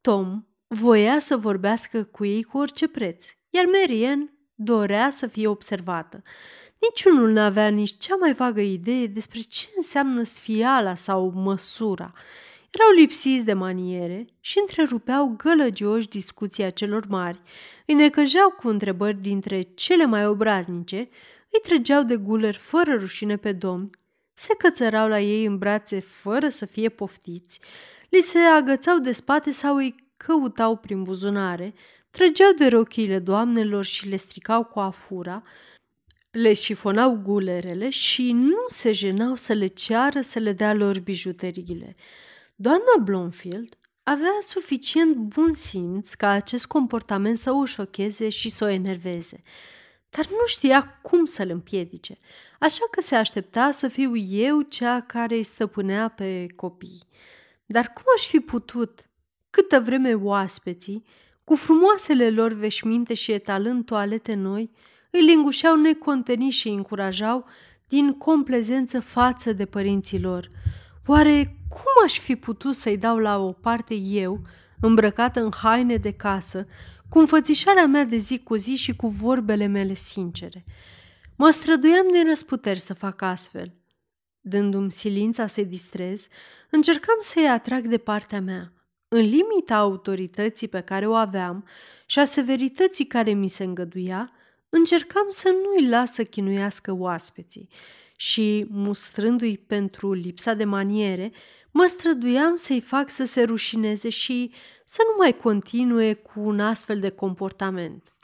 Tom 0.00 0.44
voia 0.66 1.18
să 1.18 1.36
vorbească 1.36 2.04
cu 2.04 2.24
ei 2.24 2.42
cu 2.42 2.58
orice 2.58 2.88
preț, 2.88 3.26
iar 3.50 3.64
Marian 3.64 4.30
dorea 4.54 5.10
să 5.10 5.26
fie 5.26 5.46
observată. 5.46 6.22
Niciunul 6.78 7.30
nu 7.30 7.40
avea 7.40 7.68
nici 7.68 7.96
cea 7.98 8.16
mai 8.16 8.32
vagă 8.32 8.60
idee 8.60 9.06
despre 9.06 9.40
ce 9.40 9.66
înseamnă 9.76 10.22
sfiala 10.22 10.94
sau 10.94 11.32
măsura. 11.34 12.12
Erau 12.78 12.90
lipsiți 12.90 13.44
de 13.44 13.52
maniere 13.52 14.24
și 14.40 14.58
întrerupeau 14.60 15.34
gălăgioși 15.36 16.08
discuția 16.08 16.70
celor 16.70 17.06
mari, 17.08 17.40
îi 17.86 17.94
necăjeau 17.94 18.50
cu 18.50 18.68
întrebări 18.68 19.20
dintre 19.20 19.60
cele 19.60 20.04
mai 20.04 20.26
obraznice, 20.26 20.96
îi 21.50 21.60
trăgeau 21.62 22.02
de 22.02 22.16
guler 22.16 22.54
fără 22.54 22.94
rușine 22.94 23.36
pe 23.36 23.52
domni, 23.52 23.90
se 24.34 24.54
cățărau 24.58 25.08
la 25.08 25.20
ei 25.20 25.44
în 25.44 25.58
brațe 25.58 26.00
fără 26.00 26.48
să 26.48 26.66
fie 26.66 26.88
poftiți, 26.88 27.60
li 28.08 28.20
se 28.20 28.38
agățau 28.38 28.98
de 28.98 29.12
spate 29.12 29.50
sau 29.50 29.76
îi 29.76 29.94
căutau 30.16 30.76
prin 30.76 31.02
buzunare, 31.02 31.74
trăgeau 32.10 32.52
de 32.52 32.66
rochiile 32.66 33.18
doamnelor 33.18 33.84
și 33.84 34.08
le 34.08 34.16
stricau 34.16 34.64
cu 34.64 34.78
afura, 34.78 35.42
le 36.30 36.54
șifonau 36.54 37.20
gulerele 37.22 37.90
și 37.90 38.32
nu 38.32 38.64
se 38.68 38.92
jenau 38.92 39.34
să 39.34 39.52
le 39.52 39.66
ceară 39.66 40.20
să 40.20 40.38
le 40.38 40.52
dea 40.52 40.74
lor 40.74 41.00
bijuteriile. 41.00 41.96
Doamna 42.58 42.96
Blomfield 43.02 43.78
avea 44.02 44.38
suficient 44.40 45.16
bun 45.16 45.52
simț 45.52 46.12
ca 46.12 46.28
acest 46.28 46.66
comportament 46.66 47.38
să 47.38 47.52
o 47.52 47.64
șocheze 47.64 48.28
și 48.28 48.48
să 48.48 48.64
o 48.64 48.68
enerveze, 48.68 49.42
dar 50.10 50.26
nu 50.26 50.46
știa 50.46 50.98
cum 51.02 51.24
să-l 51.24 51.50
împiedice, 51.50 52.16
așa 52.60 52.84
că 52.90 53.00
se 53.00 53.14
aștepta 53.14 53.70
să 53.70 53.88
fiu 53.88 54.16
eu 54.16 54.60
cea 54.60 55.00
care 55.00 55.34
îi 55.34 55.42
stăpânea 55.42 56.08
pe 56.08 56.46
copii. 56.56 57.02
Dar 57.66 57.90
cum 57.94 58.04
aș 58.16 58.26
fi 58.26 58.40
putut, 58.40 59.10
câtă 59.50 59.80
vreme 59.80 60.14
oaspeții, 60.14 61.04
cu 61.44 61.54
frumoasele 61.54 62.30
lor 62.30 62.52
veșminte 62.52 63.14
și 63.14 63.32
etalând 63.32 63.84
toalete 63.84 64.34
noi, 64.34 64.70
îi 65.10 65.24
lingușeau 65.24 65.76
neconteni 65.76 66.50
și 66.50 66.68
îi 66.68 66.74
încurajau 66.74 67.44
din 67.88 68.18
complezență 68.18 69.00
față 69.00 69.52
de 69.52 69.64
părinții 69.64 70.20
lor. 70.20 70.48
Oare 71.08 71.56
cum 71.68 72.04
aș 72.04 72.18
fi 72.18 72.36
putut 72.36 72.74
să-i 72.74 72.98
dau 72.98 73.18
la 73.18 73.38
o 73.38 73.52
parte 73.52 73.94
eu, 73.94 74.42
îmbrăcată 74.80 75.40
în 75.40 75.52
haine 75.52 75.96
de 75.96 76.12
casă, 76.12 76.66
cu 77.08 77.18
înfățișarea 77.18 77.86
mea 77.86 78.04
de 78.04 78.16
zi 78.16 78.38
cu 78.38 78.56
zi 78.56 78.74
și 78.74 78.96
cu 78.96 79.08
vorbele 79.08 79.66
mele 79.66 79.94
sincere? 79.94 80.64
Mă 81.36 81.50
străduiam 81.50 82.06
din 82.12 82.24
răsputeri 82.28 82.78
să 82.78 82.94
fac 82.94 83.22
astfel. 83.22 83.74
Dându-mi 84.40 84.92
silința 84.92 85.46
să-i 85.46 85.64
distrez, 85.64 86.26
încercam 86.70 87.16
să-i 87.20 87.48
atrag 87.48 87.86
de 87.86 87.98
partea 87.98 88.40
mea. 88.40 88.72
În 89.08 89.20
limita 89.20 89.76
autorității 89.76 90.68
pe 90.68 90.80
care 90.80 91.06
o 91.06 91.14
aveam 91.14 91.66
și 92.06 92.18
a 92.18 92.24
severității 92.24 93.06
care 93.06 93.30
mi 93.30 93.48
se 93.48 93.64
îngăduia, 93.64 94.32
încercam 94.68 95.26
să 95.28 95.54
nu-i 95.62 95.88
las 95.88 96.12
să 96.12 96.22
chinuiască 96.22 96.92
oaspeții 96.92 97.68
și, 98.16 98.66
mustrându-i 98.68 99.58
pentru 99.58 100.12
lipsa 100.12 100.54
de 100.54 100.64
maniere, 100.64 101.32
mă 101.70 101.86
străduiam 101.88 102.54
să-i 102.54 102.80
fac 102.80 103.10
să 103.10 103.24
se 103.24 103.42
rușineze 103.42 104.08
și 104.08 104.52
să 104.84 105.02
nu 105.10 105.14
mai 105.18 105.36
continue 105.36 106.14
cu 106.14 106.40
un 106.40 106.60
astfel 106.60 107.00
de 107.00 107.10
comportament. 107.10 108.16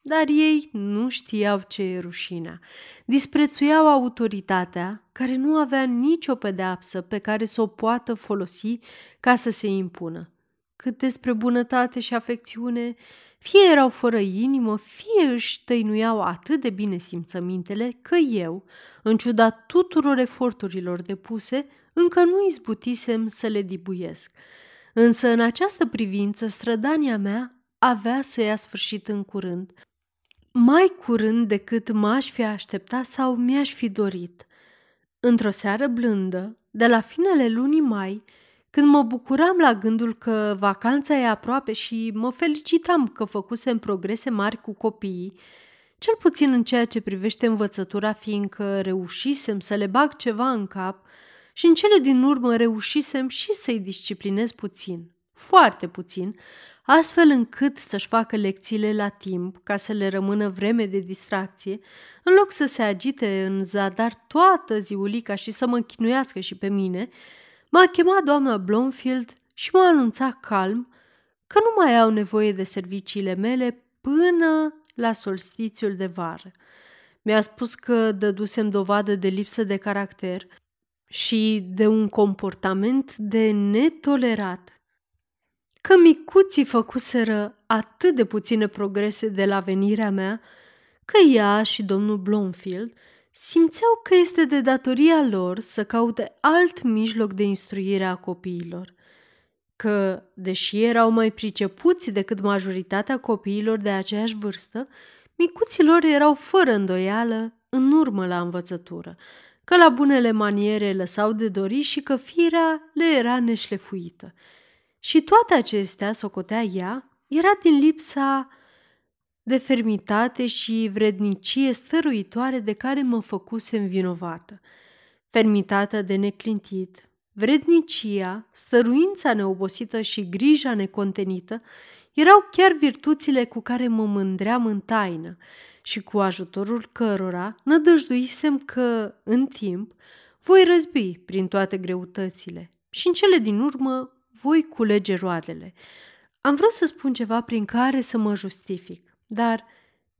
Dar 0.00 0.24
ei 0.28 0.68
nu 0.72 1.08
știau 1.08 1.60
ce 1.68 1.82
e 1.82 1.98
rușinea. 1.98 2.60
Disprețuiau 3.04 3.88
autoritatea, 3.88 5.08
care 5.12 5.36
nu 5.36 5.56
avea 5.56 5.84
nicio 5.84 6.34
pedeapsă 6.34 7.00
pe 7.00 7.18
care 7.18 7.44
să 7.44 7.60
o 7.60 7.66
poată 7.66 8.14
folosi 8.14 8.78
ca 9.20 9.36
să 9.36 9.50
se 9.50 9.66
impună. 9.66 10.32
Cât 10.82 10.98
despre 10.98 11.32
bunătate 11.32 12.00
și 12.00 12.14
afecțiune, 12.14 12.94
fie 13.38 13.60
erau 13.70 13.88
fără 13.88 14.18
inimă, 14.18 14.76
fie 14.76 15.26
își 15.32 15.64
tăinuiau 15.64 16.20
atât 16.20 16.60
de 16.60 16.70
bine 16.70 16.96
simțămintele 16.96 17.98
că 18.02 18.16
eu, 18.16 18.64
în 19.02 19.16
ciuda 19.16 19.50
tuturor 19.50 20.18
eforturilor 20.18 21.02
depuse, 21.02 21.66
încă 21.92 22.24
nu 22.24 22.46
izbutisem 22.46 23.28
să 23.28 23.46
le 23.46 23.62
dibuiesc. 23.62 24.30
Însă 24.94 25.28
în 25.28 25.40
această 25.40 25.86
privință 25.86 26.46
strădania 26.46 27.18
mea 27.18 27.54
avea 27.78 28.22
să 28.22 28.40
ia 28.40 28.56
sfârșit 28.56 29.08
în 29.08 29.22
curând, 29.24 29.72
mai 30.52 30.92
curând 31.04 31.48
decât 31.48 31.90
m-aș 31.90 32.30
fi 32.30 32.42
așteptat 32.42 33.04
sau 33.04 33.36
mi-aș 33.36 33.74
fi 33.74 33.88
dorit. 33.88 34.46
Într-o 35.20 35.50
seară 35.50 35.86
blândă, 35.86 36.56
de 36.70 36.86
la 36.86 37.00
finele 37.00 37.48
lunii 37.48 37.80
mai, 37.80 38.22
când 38.78 38.90
mă 38.90 39.02
bucuram 39.02 39.56
la 39.58 39.74
gândul 39.74 40.14
că 40.14 40.56
vacanța 40.58 41.14
e 41.14 41.28
aproape 41.28 41.72
și 41.72 42.10
mă 42.14 42.30
felicitam 42.30 43.08
că 43.08 43.24
făcusem 43.24 43.78
progrese 43.78 44.30
mari 44.30 44.60
cu 44.60 44.72
copiii, 44.72 45.32
cel 45.98 46.14
puțin 46.18 46.52
în 46.52 46.64
ceea 46.64 46.84
ce 46.84 47.00
privește 47.00 47.46
învățătura, 47.46 48.12
fiindcă 48.12 48.80
reușisem 48.80 49.60
să 49.60 49.74
le 49.74 49.86
bag 49.86 50.16
ceva 50.16 50.50
în 50.50 50.66
cap 50.66 51.06
și 51.52 51.66
în 51.66 51.74
cele 51.74 51.98
din 52.02 52.22
urmă 52.22 52.56
reușisem 52.56 53.28
și 53.28 53.52
să-i 53.52 53.80
disciplinez 53.80 54.52
puțin, 54.52 55.10
foarte 55.32 55.88
puțin, 55.88 56.36
astfel 56.82 57.28
încât 57.30 57.76
să-și 57.76 58.08
facă 58.08 58.36
lecțiile 58.36 58.92
la 58.92 59.08
timp, 59.08 59.60
ca 59.62 59.76
să 59.76 59.92
le 59.92 60.08
rămână 60.08 60.48
vreme 60.48 60.86
de 60.86 60.98
distracție, 60.98 61.78
în 62.22 62.34
loc 62.34 62.52
să 62.52 62.66
se 62.66 62.82
agite 62.82 63.44
în 63.44 63.64
zadar 63.64 64.24
toată 64.26 64.78
ziulica 64.78 65.34
și 65.34 65.50
să 65.50 65.66
mă 65.66 65.80
chinuiască 65.80 66.40
și 66.40 66.54
pe 66.54 66.68
mine, 66.68 67.08
m-a 67.68 67.86
chemat 67.86 68.22
doamna 68.24 68.56
Blomfield 68.56 69.32
și 69.54 69.70
m-a 69.72 69.86
anunțat 69.86 70.40
calm 70.40 70.92
că 71.46 71.58
nu 71.58 71.82
mai 71.82 71.98
au 71.98 72.10
nevoie 72.10 72.52
de 72.52 72.62
serviciile 72.62 73.34
mele 73.34 73.84
până 74.00 74.74
la 74.94 75.12
solstițiul 75.12 75.96
de 75.96 76.06
vară. 76.06 76.52
Mi-a 77.22 77.40
spus 77.40 77.74
că 77.74 78.12
dădusem 78.12 78.68
dovadă 78.68 79.14
de 79.14 79.28
lipsă 79.28 79.62
de 79.62 79.76
caracter 79.76 80.46
și 81.06 81.68
de 81.70 81.86
un 81.86 82.08
comportament 82.08 83.16
de 83.16 83.50
netolerat 83.50 84.78
că 85.80 85.94
micuții 86.02 86.64
făcuseră 86.64 87.62
atât 87.66 88.14
de 88.14 88.24
puține 88.24 88.66
progrese 88.66 89.28
de 89.28 89.44
la 89.44 89.60
venirea 89.60 90.10
mea, 90.10 90.40
că 91.04 91.18
ea 91.32 91.62
și 91.62 91.82
domnul 91.82 92.16
Blomfield 92.16 92.92
simțeau 93.30 94.00
că 94.02 94.14
este 94.14 94.44
de 94.44 94.60
datoria 94.60 95.26
lor 95.30 95.60
să 95.60 95.84
caute 95.84 96.36
alt 96.40 96.82
mijloc 96.82 97.32
de 97.32 97.42
instruire 97.42 98.04
a 98.04 98.14
copiilor, 98.14 98.94
că, 99.76 100.22
deși 100.34 100.82
erau 100.82 101.10
mai 101.10 101.30
pricepuți 101.30 102.10
decât 102.10 102.40
majoritatea 102.40 103.18
copiilor 103.18 103.78
de 103.78 103.90
aceeași 103.90 104.36
vârstă, 104.36 104.86
micuților 105.34 106.04
erau 106.04 106.34
fără 106.34 106.72
îndoială 106.72 107.52
în 107.68 107.92
urmă 107.92 108.26
la 108.26 108.40
învățătură, 108.40 109.16
că 109.64 109.76
la 109.76 109.88
bunele 109.88 110.30
maniere 110.30 110.92
lăsau 110.92 111.32
de 111.32 111.48
dori 111.48 111.80
și 111.80 112.00
că 112.00 112.16
firea 112.16 112.90
le 112.94 113.04
era 113.18 113.40
neșlefuită– 113.40 114.34
și 114.98 115.22
toate 115.22 115.54
acestea, 115.54 116.12
socotea 116.12 116.62
ea, 116.62 117.08
era 117.26 117.50
din 117.62 117.78
lipsa 117.78 118.48
de 119.48 119.58
fermitate 119.58 120.46
și 120.46 120.90
vrednicie 120.92 121.72
stăruitoare 121.72 122.58
de 122.58 122.72
care 122.72 123.02
mă 123.02 123.20
făcusem 123.20 123.86
vinovată. 123.86 124.60
Fermitatea 125.30 126.02
de 126.02 126.16
neclintit, 126.16 127.08
vrednicia, 127.32 128.48
stăruința 128.52 129.34
neobosită 129.34 130.00
și 130.00 130.28
grija 130.28 130.74
necontenită 130.74 131.62
erau 132.12 132.48
chiar 132.50 132.72
virtuțile 132.72 133.44
cu 133.44 133.60
care 133.60 133.88
mă 133.88 134.04
mândream 134.04 134.66
în 134.66 134.80
taină 134.80 135.36
și 135.82 136.00
cu 136.00 136.18
ajutorul 136.18 136.88
cărora 136.92 137.54
nădăjduisem 137.62 138.58
că, 138.58 139.14
în 139.22 139.46
timp, 139.46 139.92
voi 140.42 140.64
răzbi 140.72 141.18
prin 141.18 141.48
toate 141.48 141.76
greutățile 141.76 142.70
și 142.90 143.06
în 143.06 143.12
cele 143.12 143.36
din 143.36 143.60
urmă 143.60 144.12
voi 144.42 144.66
culege 144.68 145.14
roadele. 145.14 145.74
Am 146.40 146.54
vrut 146.54 146.70
să 146.70 146.86
spun 146.86 147.12
ceva 147.12 147.40
prin 147.40 147.64
care 147.64 148.00
să 148.00 148.18
mă 148.18 148.34
justific, 148.34 149.07
dar 149.28 149.64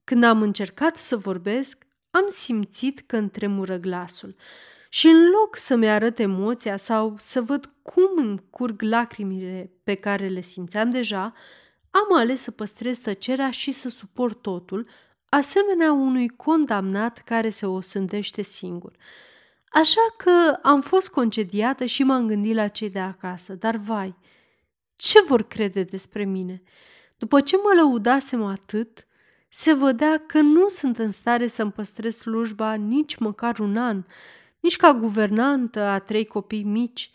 când 0.05 0.25
am 0.25 0.43
încercat 0.43 0.97
să 0.97 1.17
vorbesc, 1.17 1.87
am 2.11 2.25
simțit 2.29 3.01
că 3.07 3.17
îmi 3.17 3.31
tremură 3.31 3.77
glasul 3.77 4.35
și 4.89 5.07
în 5.07 5.29
loc 5.31 5.57
să-mi 5.57 5.89
arăt 5.89 6.19
emoția 6.19 6.77
sau 6.77 7.15
să 7.19 7.41
văd 7.41 7.75
cum 7.83 8.11
îmi 8.17 8.43
curg 8.51 8.83
lacrimile 8.83 9.71
pe 9.85 9.95
care 9.95 10.29
le 10.29 10.41
simțeam 10.41 10.91
deja, 10.91 11.33
am 11.91 12.17
ales 12.17 12.41
să 12.41 12.51
păstrez 12.51 12.99
tăcerea 12.99 13.51
și 13.51 13.71
să 13.71 13.89
suport 13.89 14.43
totul, 14.43 14.89
asemenea 15.29 15.93
unui 15.93 16.29
condamnat 16.29 17.19
care 17.19 17.49
se 17.49 17.67
osândește 17.67 18.43
singur– 18.43 18.97
Așa 19.73 20.15
că 20.17 20.59
am 20.63 20.81
fost 20.81 21.09
concediată 21.09 21.85
și 21.85 22.03
m-am 22.03 22.27
gândit 22.27 22.55
la 22.55 22.69
cei 22.69 22.91
de 22.91 22.99
acasă, 22.99 23.55
dar 23.55 23.77
vai, 23.77 24.15
ce 24.97 25.23
vor 25.23 25.43
crede 25.43 25.83
despre 25.83 26.25
mine? 26.25 26.63
După 27.19 27.41
ce 27.41 27.57
mă 27.57 27.73
lăudasem 27.77 28.45
atât, 28.45 29.07
se 29.49 29.75
vedea 29.75 30.23
că 30.27 30.41
nu 30.41 30.69
sunt 30.69 30.99
în 30.99 31.13
stare 31.13 31.47
să-mi 31.47 31.73
păstrez 31.73 32.17
slujba 32.17 32.75
nici 32.75 33.17
măcar 33.17 33.59
un 33.59 33.77
an, 33.77 34.05
nici 34.61 34.77
ca 34.77 34.95
guvernantă 34.95 35.81
a 35.81 35.99
trei 35.99 36.25
copii 36.25 36.63
mici, 36.63 37.11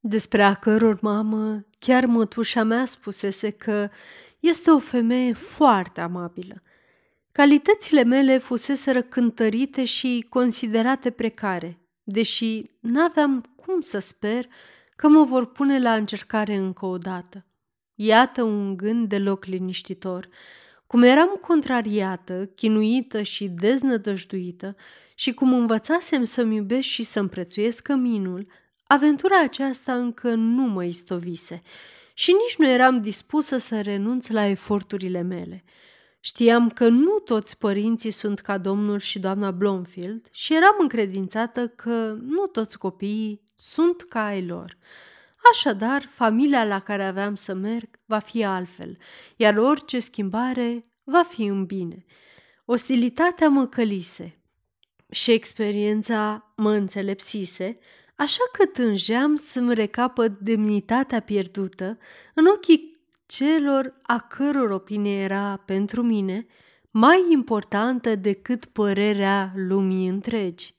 despre 0.00 0.42
a 0.42 0.54
căror 0.54 0.98
mamă 1.00 1.64
chiar 1.78 2.06
mătușa 2.06 2.62
mea 2.62 2.84
spusese 2.84 3.50
că 3.50 3.90
este 4.40 4.70
o 4.70 4.78
femeie 4.78 5.32
foarte 5.32 6.00
amabilă. 6.00 6.62
Calitățile 7.32 8.04
mele 8.04 8.38
fuseseră 8.38 9.02
cântărite 9.02 9.84
și 9.84 10.26
considerate 10.28 11.10
precare, 11.10 11.78
deși 12.02 12.62
n-aveam 12.80 13.54
cum 13.56 13.80
să 13.80 13.98
sper 13.98 14.46
că 14.96 15.08
mă 15.08 15.24
vor 15.24 15.46
pune 15.46 15.78
la 15.78 15.94
încercare 15.94 16.56
încă 16.56 16.86
o 16.86 16.98
dată. 16.98 17.45
Iată 17.98 18.42
un 18.42 18.76
gând 18.76 19.08
deloc 19.08 19.44
liniștitor. 19.44 20.28
Cum 20.86 21.02
eram 21.02 21.28
contrariată, 21.40 22.50
chinuită 22.54 23.22
și 23.22 23.48
deznădăjduită 23.48 24.76
și 25.14 25.32
cum 25.32 25.52
învățasem 25.52 26.22
să-mi 26.24 26.56
iubesc 26.56 26.86
și 26.86 27.02
să-mi 27.02 27.28
prețuiesc 27.28 27.82
căminul, 27.82 28.46
aventura 28.86 29.40
aceasta 29.40 29.94
încă 29.94 30.34
nu 30.34 30.62
mă 30.62 30.84
istovise 30.84 31.62
și 32.14 32.32
nici 32.32 32.56
nu 32.56 32.68
eram 32.68 33.00
dispusă 33.00 33.56
să 33.56 33.80
renunț 33.80 34.28
la 34.28 34.46
eforturile 34.46 35.22
mele– 35.22 35.64
Știam 36.26 36.70
că 36.70 36.88
nu 36.88 37.18
toți 37.18 37.58
părinții 37.58 38.10
sunt 38.10 38.40
ca 38.40 38.58
domnul 38.58 38.98
și 38.98 39.18
doamna 39.18 39.50
Blomfield 39.50 40.28
și 40.30 40.54
eram 40.54 40.76
încredințată 40.78 41.68
că 41.68 42.16
nu 42.20 42.46
toți 42.46 42.78
copiii 42.78 43.42
sunt 43.54 44.02
ca 44.02 44.24
ai 44.24 44.46
lor. 44.46 44.76
Așadar, 45.52 46.02
familia 46.02 46.64
la 46.64 46.80
care 46.80 47.04
aveam 47.04 47.34
să 47.34 47.54
merg 47.54 47.88
va 48.04 48.18
fi 48.18 48.44
altfel, 48.44 48.98
iar 49.36 49.56
orice 49.56 49.98
schimbare 49.98 50.80
va 51.04 51.22
fi 51.22 51.44
în 51.44 51.64
bine. 51.64 52.04
Ostilitatea 52.64 53.48
mă 53.48 53.66
călise 53.66 54.40
și 55.10 55.32
experiența 55.32 56.52
mă 56.56 56.72
înțelepsise, 56.72 57.78
așa 58.16 58.42
că 58.52 58.66
tângeam 58.66 59.34
să-mi 59.34 59.74
recapăt 59.74 60.38
demnitatea 60.38 61.20
pierdută 61.20 61.98
în 62.34 62.46
ochii 62.46 62.96
celor 63.26 64.00
a 64.02 64.18
căror 64.20 64.70
opinie 64.70 65.22
era 65.22 65.56
pentru 65.56 66.02
mine 66.02 66.46
mai 66.90 67.24
importantă 67.30 68.14
decât 68.14 68.64
părerea 68.64 69.52
lumii 69.54 70.08
întregi. 70.08 70.75